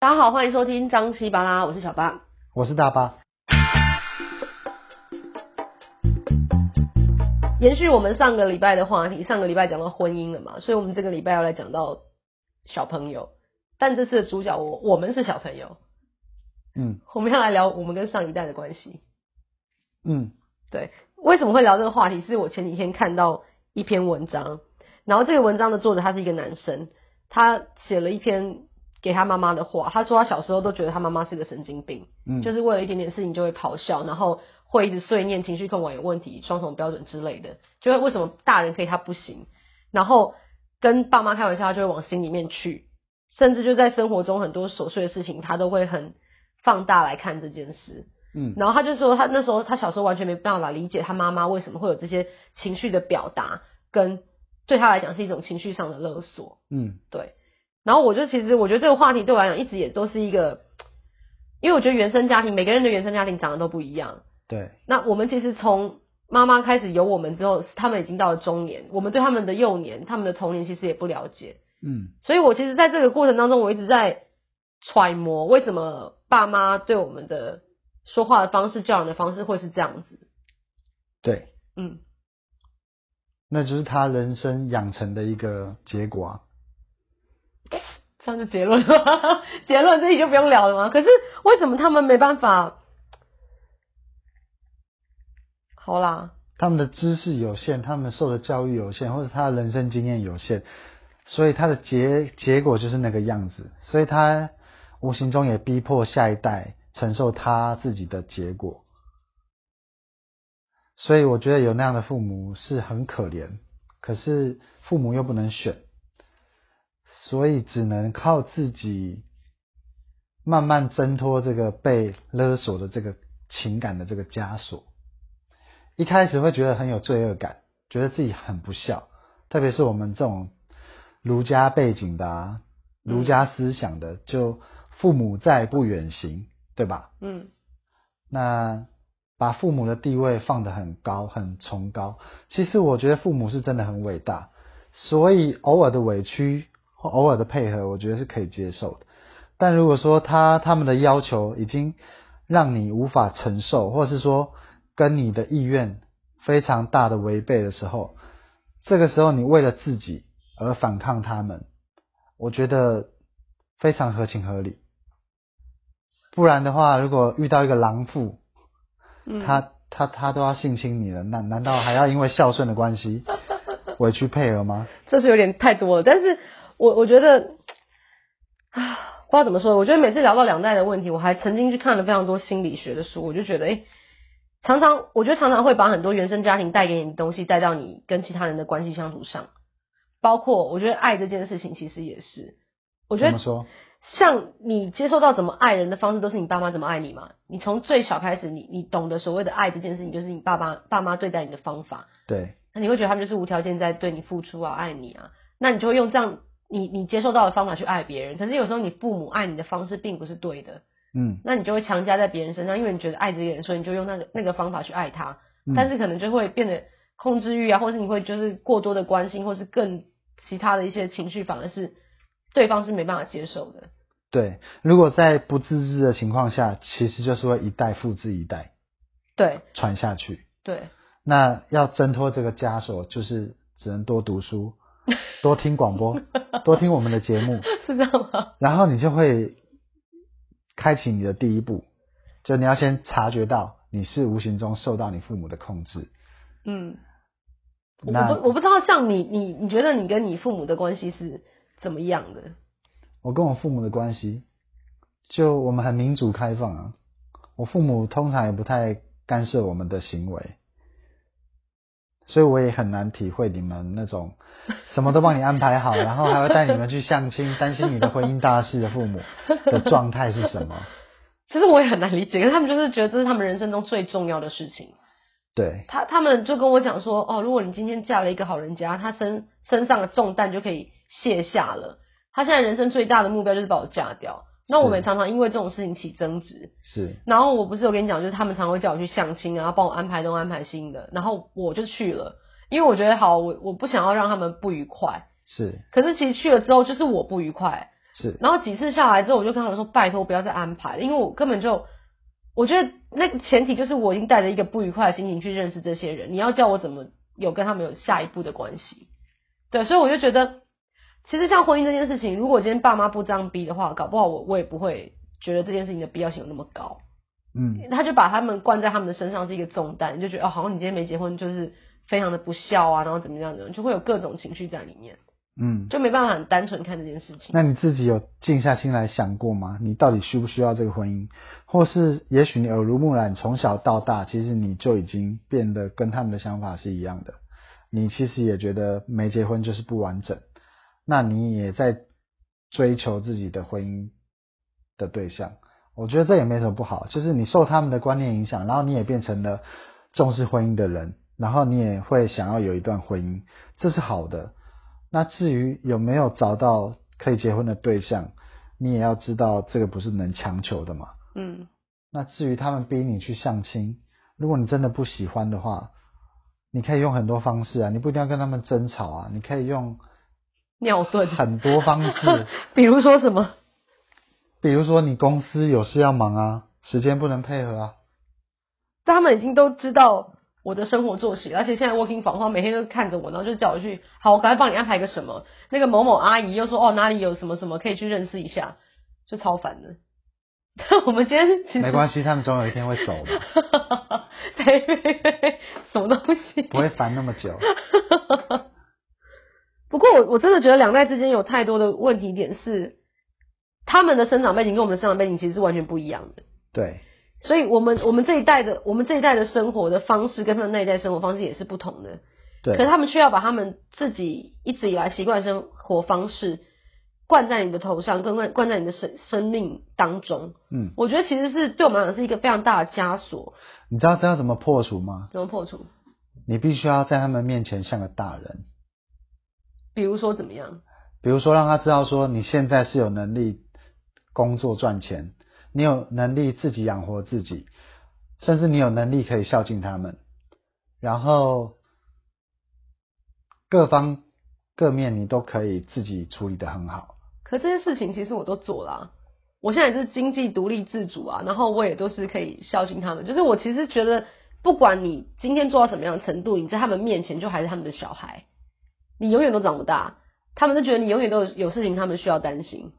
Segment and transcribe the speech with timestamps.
[0.00, 2.22] 大家好，欢迎收听张西巴拉，我是小巴，
[2.54, 3.18] 我是大巴。
[7.60, 11.98] 延续我们上个礼拜的话题，上个礼拜讲到婚姻了嘛，所以我们这个礼拜要来讲到
[12.64, 13.28] 小朋友，
[13.78, 15.76] 但这次的主角我我们是小朋友，
[16.74, 19.00] 嗯，我们要来聊我们跟上一代的关系，
[20.02, 20.30] 嗯，
[20.70, 22.22] 对，为什么会聊这个话题？
[22.22, 23.44] 是我前几天看到
[23.74, 24.60] 一篇文章，
[25.04, 26.88] 然后这个文章的作者他是一个男生，
[27.28, 28.62] 他写了一篇。
[29.02, 39.46] 给他妈妈的话，他说他小时候都觉得他妈妈是个神经病，嗯，就是为了一点点事情就会咆哮，然后会一直碎念，情绪控管有问题，双重标准之类的，就是为什么大人可以他不行，
[39.90, 40.34] 然后
[40.80, 42.86] 跟爸妈开玩笑，他就会往心里面去，
[43.36, 46.14] 甚至就在生活中很多琐碎的事情，他都会很
[46.62, 54.22] 放大来看这件事，嗯，然后他就说他那时候他小时候完全没办法理解他妈妈为什么会有这些情绪的表达，跟
[54.66, 57.32] 对他来讲是一种情绪上的勒索，嗯，对。
[57.82, 60.60] 然后我就其实我觉得这个话题对我来讲一直也都是一个，
[61.60, 64.22] 因为我觉得原生家庭每个人的原生家庭长得都不一样。
[64.48, 64.72] 对。
[64.86, 71.56] 那我们其实从妈妈开始有我们之后，他们已经到了中年，我们对他们的幼年、他们的童年其实也不了解。
[71.82, 72.08] 嗯。
[72.22, 74.24] 所以我其实在这个过程当中，我一直在
[74.82, 77.62] 揣摩为什么爸妈对我们的
[78.04, 80.28] 说话的方式、教养的方式会是这样子。
[81.22, 81.48] 对。
[81.76, 81.98] 嗯。
[83.48, 86.40] 那就是他人生养成的一个结果啊。
[88.22, 89.42] 这样就结论了？
[89.66, 90.88] 结论这里就不用聊了吗？
[90.90, 91.08] 可是
[91.44, 92.76] 为什么他们没办法？
[95.74, 100.62] 好啦，他们的知识有限，他们受的教育有限，或者他的人生经验有限，
[101.26, 104.50] 所以他的结结果就是那个样子，所以他
[105.00, 108.84] 无形中也逼迫下一代承受他自己的结果。
[110.96, 113.58] 所以我觉得有那样的父母是很可怜，
[114.02, 115.78] 可是父母又不能选。
[117.30, 119.22] 所以只能靠自己
[120.42, 123.14] 慢慢挣脱这个被勒索的这个
[123.48, 124.82] 情感的这个枷锁。
[125.94, 129.06] 一开始会觉得很有罪恶感，觉得自己很不孝，
[129.48, 130.50] 特别是我们这种
[131.22, 132.62] 儒家背景的啊，
[133.04, 134.58] 儒家思想的，就
[134.90, 137.12] 父母在不远行，对吧？
[137.20, 137.50] 嗯。
[138.28, 138.86] 那
[139.38, 142.18] 把父母的地位放得很高，很崇高。
[142.48, 144.50] 其实我觉得父母是真的很伟大，
[144.92, 146.66] 所以偶尔的委屈。
[147.00, 149.06] 或偶尔的配合，我觉得是可以接受的。
[149.56, 151.94] 但如果说他他们的要求已经
[152.46, 154.52] 让你无法承受，或是说
[154.94, 156.00] 跟你的意愿
[156.42, 158.16] 非常大的违背的时候，
[158.84, 160.24] 这个时候你为了自己
[160.58, 161.64] 而反抗他们，
[162.38, 163.06] 我觉得
[163.78, 164.76] 非常合情合理。
[166.34, 168.40] 不然的话，如果遇到一个狼父，
[169.24, 173.24] 嗯、他他他都要性侵你了，那难道还要因为孝顺的关系
[173.96, 174.86] 委屈配合吗？
[175.08, 176.38] 这是有点太多了，但是。
[176.80, 177.56] 我我觉得
[178.70, 178.96] 啊，
[179.30, 179.76] 不知道怎么说。
[179.76, 183.84] 我觉得每次聊到两代的问题，我还曾经去看了非常多心理学的书，我就觉得，诶，
[184.62, 189.50] 常常我觉得常常会把很多原生家庭带给你的东西带到你跟其他人的关系相处上，
[190.22, 192.56] 包括我觉得爱这件事情其实也是。
[193.10, 193.38] 我觉得
[194.16, 197.32] 像你接受到怎么爱人的方式，都是你爸妈怎么爱你嘛。
[197.46, 202.06] 你从最小开始，你你懂得所谓的爱这件事情，就是你爸爸爸妈对待你的方法。
[202.26, 202.54] 对。
[202.72, 206.38] 那你会觉得他们就是无条件在对你付出啊，爱你啊，那你就会用这样。
[206.70, 210.82] 你你接受到的方法去爱别人，可是有时候你父母爱你的方式并不是对的，
[211.12, 216.84] 嗯，那你就会强加在别人身上，因为你觉得爱这个人，所以你就用那个那个方法去爱他，嗯，但是可能就会变得
[217.16, 220.04] 控制欲啊，或是你会就是过多的关心，或是更
[220.46, 221.94] 其他的一些情绪，反而是
[222.54, 223.88] 对方是没办法接受的。
[224.30, 228.70] 对，如果在不自知的情况下，其实就是会一代复制一代，
[229.34, 230.46] 对，传下去。
[230.62, 230.82] 对，
[231.24, 234.74] 那要挣脱这个枷锁，就是只能多读书。
[235.42, 236.20] 多听广播，
[236.64, 238.52] 多听我们的节目，是这样吗？
[238.58, 239.56] 然后你就会
[240.76, 241.84] 开启你的第一步，
[242.44, 246.08] 就你要先察觉到你是无形中受到你父母的控制。
[246.64, 246.98] 嗯，
[248.02, 251.42] 我不我不知道，像你你你觉得你跟你父母的关系是
[251.80, 252.52] 怎么样的？
[253.22, 254.44] 我跟我父母的关系，
[255.28, 256.94] 就我们很民主开放啊，
[257.56, 260.56] 我父母通常也不太干涉我们的行为。
[262.30, 264.32] 所以我也很难体会你们那种
[264.94, 269.20] 什么都帮你安排好，然后还会带你们去相亲，担心你的婚姻大事的父母
[269.66, 270.76] 的状态是什么？
[271.48, 274.94] 其实我也很难理解，可是他们就是觉得这是他们人生中最重要的事情。
[275.56, 281.98] 对，他他们就跟我讲说，哦，如果你今天嫁了一个好人家，他身身上的重担就可以卸下了。
[282.32, 284.44] 他现在人生最大的目标就是把我嫁掉。
[284.70, 287.16] 那我们也常常因为这种事情起争执，是。
[287.26, 292.36] 然后我不是有跟你讲，就是他们常常会叫我去相亲啊，然后帮我安排东安排西的，然后我就去了，
[292.70, 295.26] 因为我觉得好，我我不想要让他们不愉快。
[295.46, 295.80] 是。
[295.90, 298.36] 可是其实去了之后，就是我不愉快，是。
[298.40, 301.86] 然后几次下来之后，我就跟他们说，拜托不要再安排了，因为我根本就，
[302.54, 307.06] 我觉得那个前提就是我已经带着一个不愉快的心情去认识这些人，你要叫我怎么
[307.36, 309.08] 有跟他们有下一步的关系？
[309.72, 310.62] 对，所以我就觉得，
[311.30, 316.98] 其实像婚姻这件事情，如果今天爸妈不这样逼的话，搞不好我我也不会觉得这件事情的必要性有那么高。
[317.54, 321.72] 嗯，他就把他们灌在他们的身上是一个重担，你就觉得哦，好像你今天没结婚就是
[322.08, 325.18] 非常的不孝啊，然后怎么样怎么样，就会有各种情绪在里面。
[325.60, 327.50] 嗯，就没办法很单纯看这件事情。
[327.52, 329.78] 那你自己有静下心来想过吗？
[329.80, 331.28] 你到底需不需要这个婚姻？
[331.66, 337.34] 或是也许你耳濡目染，从小到大，其实你就已经变得跟他们的想法是一样的。
[337.90, 340.38] 你其实也觉得没结婚就是不完整，
[341.10, 342.02] 那你也在
[342.70, 344.10] 追求自己的婚姻
[344.96, 345.54] 的对象。
[345.96, 349.60] 我觉得这也没什么不好，就是你受他们的观念影响，然后你也变成了
[350.12, 353.42] 重视婚姻的人，然后你也会想要有一段婚姻，
[353.78, 354.52] 这是好的。
[355.10, 358.30] 那至于有没有找到可以结婚的对象，
[358.78, 361.08] 你也要知道这个不是能强求的嘛。
[361.34, 361.66] 嗯。
[362.12, 363.98] 那至于他们逼你去相亲，
[364.36, 365.90] 如果你真的不喜欢的话，
[366.70, 369.98] 你可以用很多方式啊，你不一定要跟他们争吵啊，你可以用
[370.80, 373.50] 尿遁很多方式， 比如说什么？
[374.62, 377.92] 比如说你公司有事要忙啊，时间不能配合啊。
[379.04, 385.46] 但他们已经都知道我的生活作息，而且现在 working from home 每天都看着我，然后就叫我去，好，我赶快帮你安排个什么。
[385.70, 388.76] 那个某某阿姨又说，哦，哪里有什么什么可以去认识一下，
[389.26, 389.96] 就超烦的。
[391.06, 393.40] 我们今天其实没关系，他们总有一天会走的。
[394.56, 395.58] 对，
[395.92, 396.62] 什么东西？
[396.62, 397.58] 不会烦那么久。
[399.90, 402.98] 不过我我真的觉得两代之间有太多的问题点是。
[403.86, 406.44] 他们的生长背景跟我们的生长背景其实是完全不一样的。
[406.72, 407.00] 对，
[407.40, 412.20] 所以我们我们这一代的我们这一代的生活的方式跟他们那一代生活方式也是不同的。
[412.62, 412.76] 对。
[412.76, 416.60] 可是他们却要把他们自己一直以来习惯的生活方式
[417.26, 420.52] 灌在你的头上，跟灌灌在你的生生命当中。
[420.70, 420.92] 嗯。
[420.96, 423.54] 我觉得其实是对我们来讲是一个非常大的枷锁。
[423.88, 425.30] 你知道这要怎么破除吗？
[425.32, 425.86] 怎么破除？
[426.46, 428.66] 你必须要在他们面前像个大人。
[430.00, 430.80] 比如说怎么样？
[431.22, 433.60] 比如说让他知道说你现在是有能力。
[434.32, 435.34] 工作赚钱，
[435.74, 437.66] 你有能力自己养活自己，
[438.38, 440.18] 甚至你有能力可以孝敬他们，
[441.00, 441.72] 然后
[443.68, 444.22] 各方
[444.76, 447.16] 各面你都可以自己处理的很好。
[447.42, 449.10] 可这些事情其实我都做了啊，
[449.60, 453.26] 我现在也是经济独立自主啊，然后我也都是可以孝敬他们。
[453.26, 454.26] 就是我其实觉得，
[454.62, 458.44] 不管你今天做到什么样的程度，你在他们面前就还是他们的小孩，
[459.20, 460.16] 你永远都长不大，
[460.54, 462.92] 他们就觉得你永远都有有事情他们需要担心。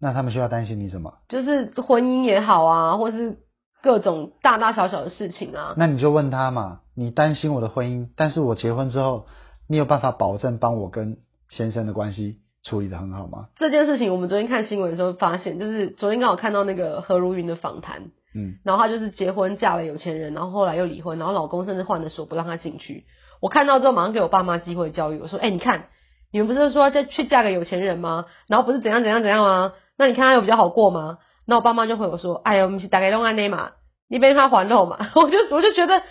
[0.00, 1.18] 那他们需要担心你什么？
[1.28, 3.38] 就是婚姻也好啊，或是
[3.82, 5.74] 各种大大小小的事情啊。
[5.76, 9.26] 那你就问他嘛，你担心我的婚姻，但是我结婚之后，
[9.68, 11.18] 你有办法保证帮我跟
[11.48, 13.48] 先生的关系处理的很好吗？
[13.56, 23.04] 这件事情我们昨天看新闻的时候发现，就是昨天刚好看到那个何如云的访谈，嗯，然后她就是结婚嫁了有钱人，然后后来又离婚，然后老公甚至换了锁不让她进去。
[23.40, 25.86] 我看到之后马上给我爸妈机会教育我说，哎、欸，你看
[26.30, 28.26] 你们不是说要去嫁个有钱人吗？
[28.46, 29.72] 然后不是怎样怎样怎样吗？
[29.96, 31.18] 那你看他有比较好过吗？
[31.46, 33.72] 那我爸妈就会有说：“哎呀，我们是大概用安内嘛，
[34.08, 34.98] 你别他还肉嘛。
[35.16, 36.02] ”我就我就觉得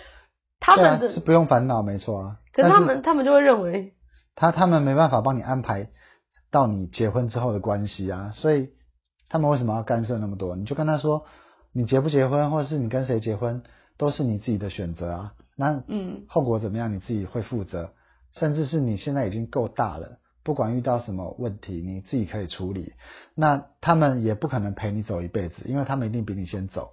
[0.58, 2.36] 他们的、啊、是不用烦恼，没错啊。
[2.52, 3.94] 可是他们他们就会认为
[4.34, 5.88] 他他们没办法帮你安排
[6.50, 8.68] 到你结婚之后的关系啊，所以
[9.30, 10.56] 他们为什么要干涉那么多？
[10.56, 11.24] 你就跟他说，
[11.72, 13.62] 你结不结婚，或者是你跟谁结婚，
[13.96, 15.32] 都是你自己的选择啊。
[15.60, 17.92] 那嗯，后果怎么样，你自己会负责，
[18.32, 20.16] 甚至是你现在已经够大了。
[20.42, 22.94] 不管遇到什么问题，你自己可以处理。
[23.34, 26.92] 那他们也不可能陪你走一辈子，因为他们一定比你先走。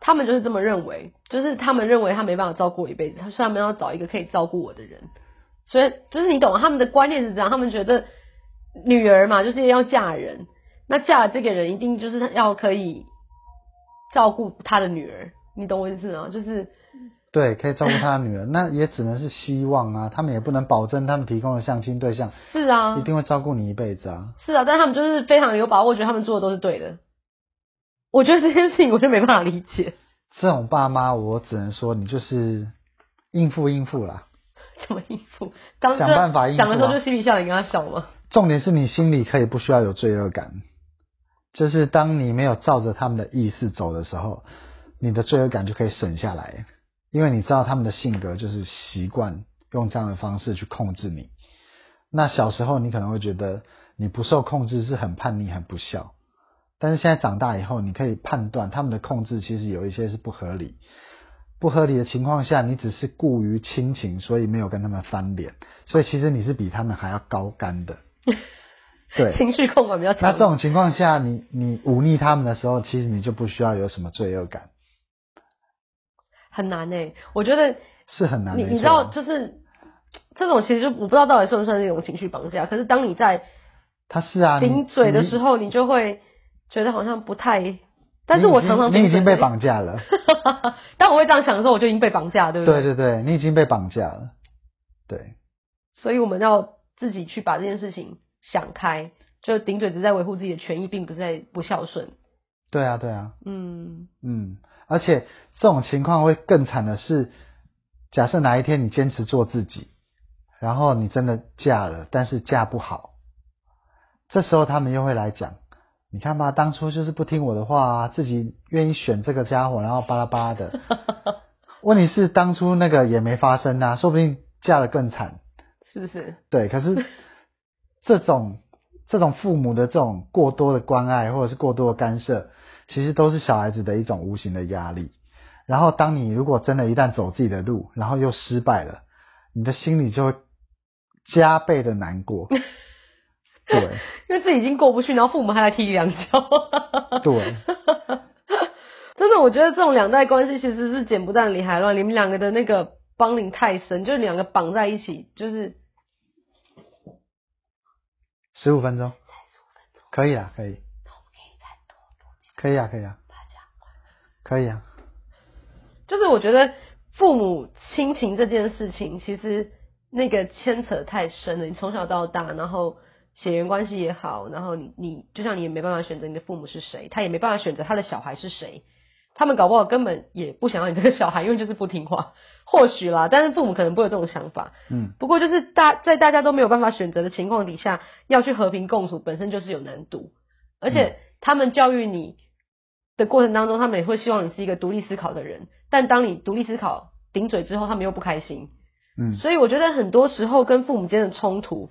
[0.00, 5.02] 他们就是这么认为，就是他们认为他没办法照顾我一辈子，所以他们要找一个可以照顾我的人。
[5.66, 8.04] 所以就是你懂，他们的观念是这样，他们觉得
[8.84, 10.46] 女儿嘛，就是要嫁人，
[10.86, 13.04] 那嫁了这个人一定就是要可以
[14.14, 15.32] 照顾他的女儿。
[15.56, 16.28] 你懂我意思吗？
[16.32, 16.68] 就是。
[17.36, 20.08] 对，可以照顾他的女儿，那也只能是希望啊。
[20.08, 24.32] 他们也不能保证他们提供的相亲对象是啊，一定会照顾你一辈子啊。
[24.46, 26.96] 是啊，但他们就是非常有把握，觉得他们做的都是对的。
[28.10, 29.92] 我觉得这件事情我就没办法理解。
[30.40, 32.68] 这种爸妈，我只能说你就是
[33.32, 34.28] 应付应付啦。
[34.88, 35.52] 怎么应付？
[35.78, 36.64] 当想办法应付啊。
[36.64, 38.06] 讲的时候就嬉皮笑脸跟他笑吗？
[38.30, 40.62] 重点是你心里可以不需要有罪恶感，
[41.52, 44.42] 就是当你没有照着他们的意思走的时候，
[44.98, 46.64] 你的罪恶感就可以省下来。
[47.16, 51.30] 因为你知道他们的性格就是习惯用这样的方式去控制你。
[52.10, 53.62] 那小时候你可能会觉得
[53.96, 56.12] 你不受控制是很叛逆、很不孝，
[56.78, 60.74] 但是现在长大以后，你可以判断他们的控制其实有一些是不合理。
[61.58, 65.54] 不合理的情况下，你只是顾于亲情，所以没有跟他们翻脸，
[65.86, 67.96] 所以其实你是比他们还要高干的。
[69.16, 70.20] 对，情绪控管比较强。
[70.20, 74.68] 那这种情况下，你你忤逆他们的时候，其实你就不需要有什么罪恶感。
[76.56, 77.76] 很难诶，我觉得
[78.08, 78.56] 是很难。
[78.56, 79.60] 你你知道，就是
[80.36, 82.64] 这种其实就我不知道到底算不算是一种情绪绑架。
[82.64, 83.42] 可是当你在
[84.08, 86.22] 他是啊顶嘴的时候，你就会
[86.70, 87.78] 觉得好像不太。
[88.26, 90.00] 但是我常常你已经被绑架了。
[90.96, 92.82] 当我会这样想的时候，我就已经被绑架，对不对？
[92.82, 94.30] 对对对，你已经被绑架了。
[95.06, 95.34] 对。
[95.94, 99.10] 所以我们要自己去把这件事情想开，
[99.42, 102.12] 就顶嘴只是在维护自己的权益，并不是在不孝顺。
[102.70, 103.32] 对啊，对啊。
[103.44, 104.58] 嗯嗯。
[104.88, 107.32] 而且这种情况会更惨的是，
[108.12, 109.90] 假设哪一天你坚持做自己，
[110.60, 113.10] 然后你真的嫁了，但是嫁不好，
[114.28, 115.54] 这时候他们又会来讲，
[116.12, 120.78] 你看吧，当初就是不听我的话啊，自己愿意选这个家伙，然后巴拉巴拉的。
[121.82, 125.40] 问题是当初那个也没发生啊，说不定嫁的更惨，
[125.92, 126.36] 是不是？
[126.48, 127.06] 对，可是
[128.02, 128.60] 这种
[129.08, 132.48] 这种父母的这种过多的关爱或者是过多的干涉。
[132.88, 135.10] 其实都是小孩子的一种无形的压力，
[135.66, 139.00] 然后当你如果真的一旦走自己的路，然后又失败了，
[139.52, 140.34] 你的心里就会
[141.34, 142.46] 加倍的难过。
[143.66, 143.80] 对，
[144.28, 146.48] 因为自己已经过不去，然后父母还来踢两脚。
[147.24, 147.56] 对，
[149.18, 155.74] 真的，我觉得这种两代关系其实是剪不断理还乱，你们两个的那个帮领太深，就是两个绑在一起，就是
[158.62, 159.12] 十五分钟，
[160.10, 160.80] 可以啊，可以。
[162.56, 163.18] 可以啊，可以啊，
[164.42, 164.82] 可以啊。
[166.06, 166.72] 就是我觉得
[167.12, 169.72] 父母亲情这件事情，其实
[170.10, 171.66] 那个牵扯太深了。
[171.66, 172.96] 你从小到大，然后
[173.34, 178.84] 血缘关系也好，然后你你就像你也没办法选择你的父母是谁，他也没办法选择他的小孩是谁。
[179.34, 182.32] 他们搞不好根本也不想要你这个小孩，因为就是不听话。
[182.66, 184.72] 或许啦，但是父母可能不会有这种想法。
[184.90, 185.12] 嗯。
[185.18, 190.32] 不过就是大在大家都没有办法选择的情况底下，要去和平共处，本身就是有难度。
[190.80, 192.36] 而且他们教育你。
[193.18, 198.68] 的过程当中，他们也会希望你是一个独立思考的人，但当你独立思考顶嘴之后，他们又不开心。
[199.16, 201.88] 嗯，所以我觉得很多时候跟父母间的冲突，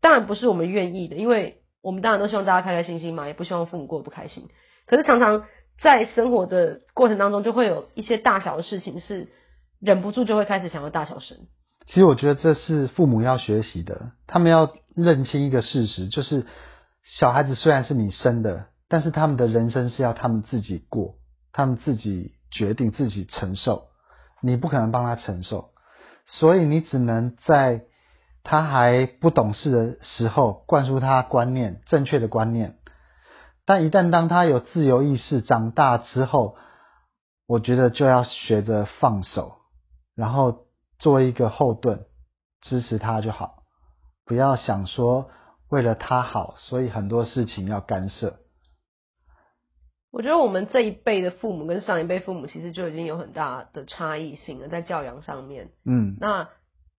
[0.00, 4.48] 当然不是我们愿意的，因为我们当然都希望大家开开心心嘛，也不希望父母过得不开心。
[4.86, 5.44] 可是常常
[5.82, 9.28] 在生活的过程当中，就会有一些大小的事情是
[9.82, 11.36] 忍不住就会开始想要大小声。
[11.86, 16.46] 其实我觉得这是父母要学习的，他们要认清一个事实，就是
[17.04, 18.66] 小孩子虽然是你生的。
[18.88, 21.14] 但是他们的人生是要他们自己过，
[21.50, 23.84] 他们自己决定，自己承受，
[24.42, 25.70] 你不可能帮他承受，
[26.26, 27.84] 所以你只能在
[28.44, 32.76] 他还不懂事的时候灌输他观念，正确的观念。
[33.64, 36.56] 但一旦当他有自由意识，长大之后，
[37.46, 39.54] 我觉得就要学着放手，
[40.22, 40.66] 然后
[41.00, 42.04] 做一个后盾，
[42.60, 43.64] 支持他就好，
[44.24, 45.28] 不要想说
[45.68, 48.36] 为了他好，所以很多事情要干涉。
[50.12, 55.72] 我觉得我们这一辈的父母跟上一辈父母其实就已经有很大的差异性了，在教养上面。
[55.84, 56.50] 嗯，那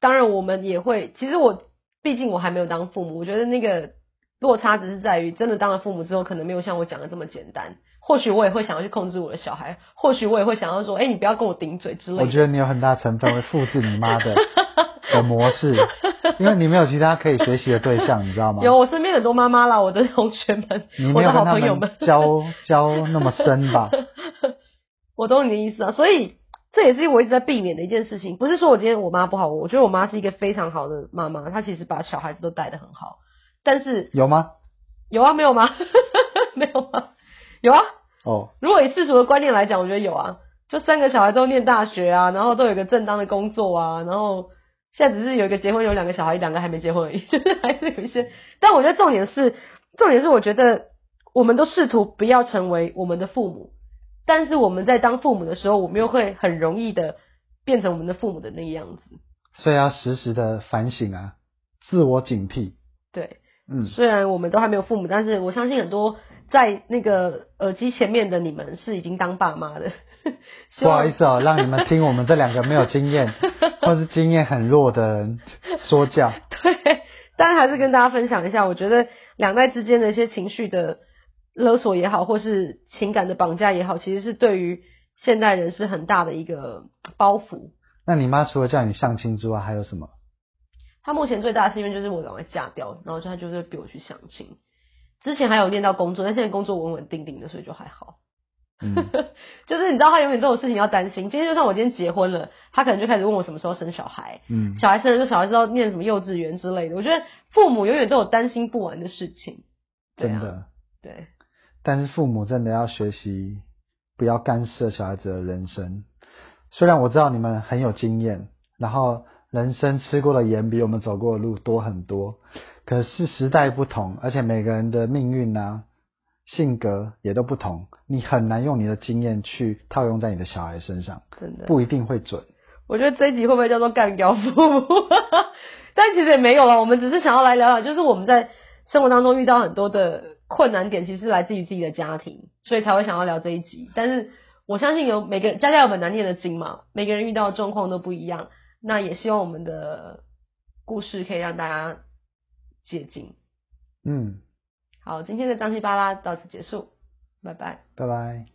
[0.01, 1.63] 当然我们也会，其实我
[2.01, 3.93] 毕竟我还没有当父母，我觉得那个
[4.41, 7.77] 落差只是在于，真的当了父母之后，可能没有像我讲的这么简单。
[8.05, 12.23] 或许我也会想要去控制我的小孩，或许我也会想要说，哎、欸，你不要跟我顶嘴之类的。
[12.23, 14.35] 我觉得你有很大成分会复制你妈的
[15.13, 15.75] 的模式，
[16.37, 18.61] 因为你没有其他可以学习的对象，你知道吗？
[18.63, 23.89] 有，我身边很多妈妈啦，我的同学们，我的好朋友们，交交那么深吧？
[25.15, 26.37] 我懂你的意思啊，所以
[26.73, 28.35] 这也是我一直在避免的一件事情。
[28.37, 33.19] 不是说我今天我妈不好，我觉得我妈是一个非常好的妈妈，她其实把小孩子都带得很好。
[33.63, 34.51] 但是有吗？
[35.09, 35.69] 有啊，没有吗？
[36.55, 37.09] 没有吗？
[37.63, 37.79] 有啊，
[38.25, 44.49] 哦，如果以世俗的观念来讲，我觉得有啊，就三个小孩都念大学啊，然后都有一个正当的工作啊，然后
[44.93, 48.29] 现在只是有一个结婚，有两个小孩，两个还没结婚而已， 就是还是有一些。
[48.59, 49.55] 但我觉得重点是，
[49.97, 50.87] 重点是我觉得
[51.33, 53.69] 我们都试图不要成为我们的父母，
[54.25, 57.15] 但是我们在当父母的时候，我们又会很容易的
[57.63, 59.01] 变成我们的父母的那个样子。
[59.55, 61.35] 所以要时时的反省啊，
[61.79, 62.73] 自我警惕。
[63.13, 63.37] 对，
[63.71, 66.17] 嗯，虽然我们都还没有父母，但是我相信很多。
[66.51, 69.91] 在那个耳机前面的你们是已经当爸妈的，
[70.79, 73.33] 不好意思哦，让你们听我们这两个没有经验
[73.81, 75.39] 或是经验很弱的人
[75.79, 76.33] 说教。
[76.61, 77.01] 对，
[77.37, 79.07] 但还是跟大家分享一下，我觉得
[79.37, 80.99] 两代之间的一些情绪的
[81.53, 84.83] 勒索也好，或是情感的绑架也好，其实是对于
[85.17, 86.83] 现代人是很大的一个
[87.17, 87.71] 包袱。
[88.05, 90.09] 那你妈除了叫你相亲之外，还有什么？
[91.03, 94.57] 她目前最大的心愿就是我赶快嫁掉，然后她就是逼我去相亲。
[95.23, 98.15] 之前还有念到工作，但现在工作稳稳定定的，所以就还好。
[98.81, 98.95] 嗯，
[99.67, 101.29] 就是你知道他永远都有事情要担心。
[101.29, 104.41] 今天就算我今天结婚了，他可能就开始问我什么时候生小孩。
[104.49, 106.95] 嗯，小孩生了就小孩知道念什么幼稚园之类的。
[106.95, 109.63] 我觉得父母永远都有担心不完的事情。
[110.17, 110.65] 对啊，真的。
[111.01, 111.27] 对。
[111.83, 113.57] 但是父母真的要学习
[114.17, 116.03] 不要干涉小孩子的人生。
[116.71, 122.39] 虽然我知道你们很有经验，然后人生吃过的盐比我们走过的路多很多，
[122.85, 125.83] 可是时代不同，而且每个人的命运啊。
[126.45, 132.43] 性格也都不同，你很难用你的经验去套用在你的小孩身上，真的不一定会准。
[132.85, 134.85] 我觉得这一集会不会叫做干掉父母？
[135.95, 138.49] 但其实也没有了，我们只是想要来聊聊，就是我们在
[138.91, 143.89] 生活当中遇到很多的困难点，其实是来自于自己的家庭，所以才会想要聊这一集。
[143.95, 144.31] 但是
[144.67, 148.49] 我相信有每个人家家有本难念的经嘛，每个人遇到的状况都不一样。
[148.81, 150.23] 那也希望我们的
[150.83, 151.99] 故事可以让大家
[152.83, 153.35] 接近。
[154.03, 154.41] 嗯。
[154.99, 156.93] 好，今天的张西巴拉到此结束，
[157.41, 158.52] 拜拜，拜拜。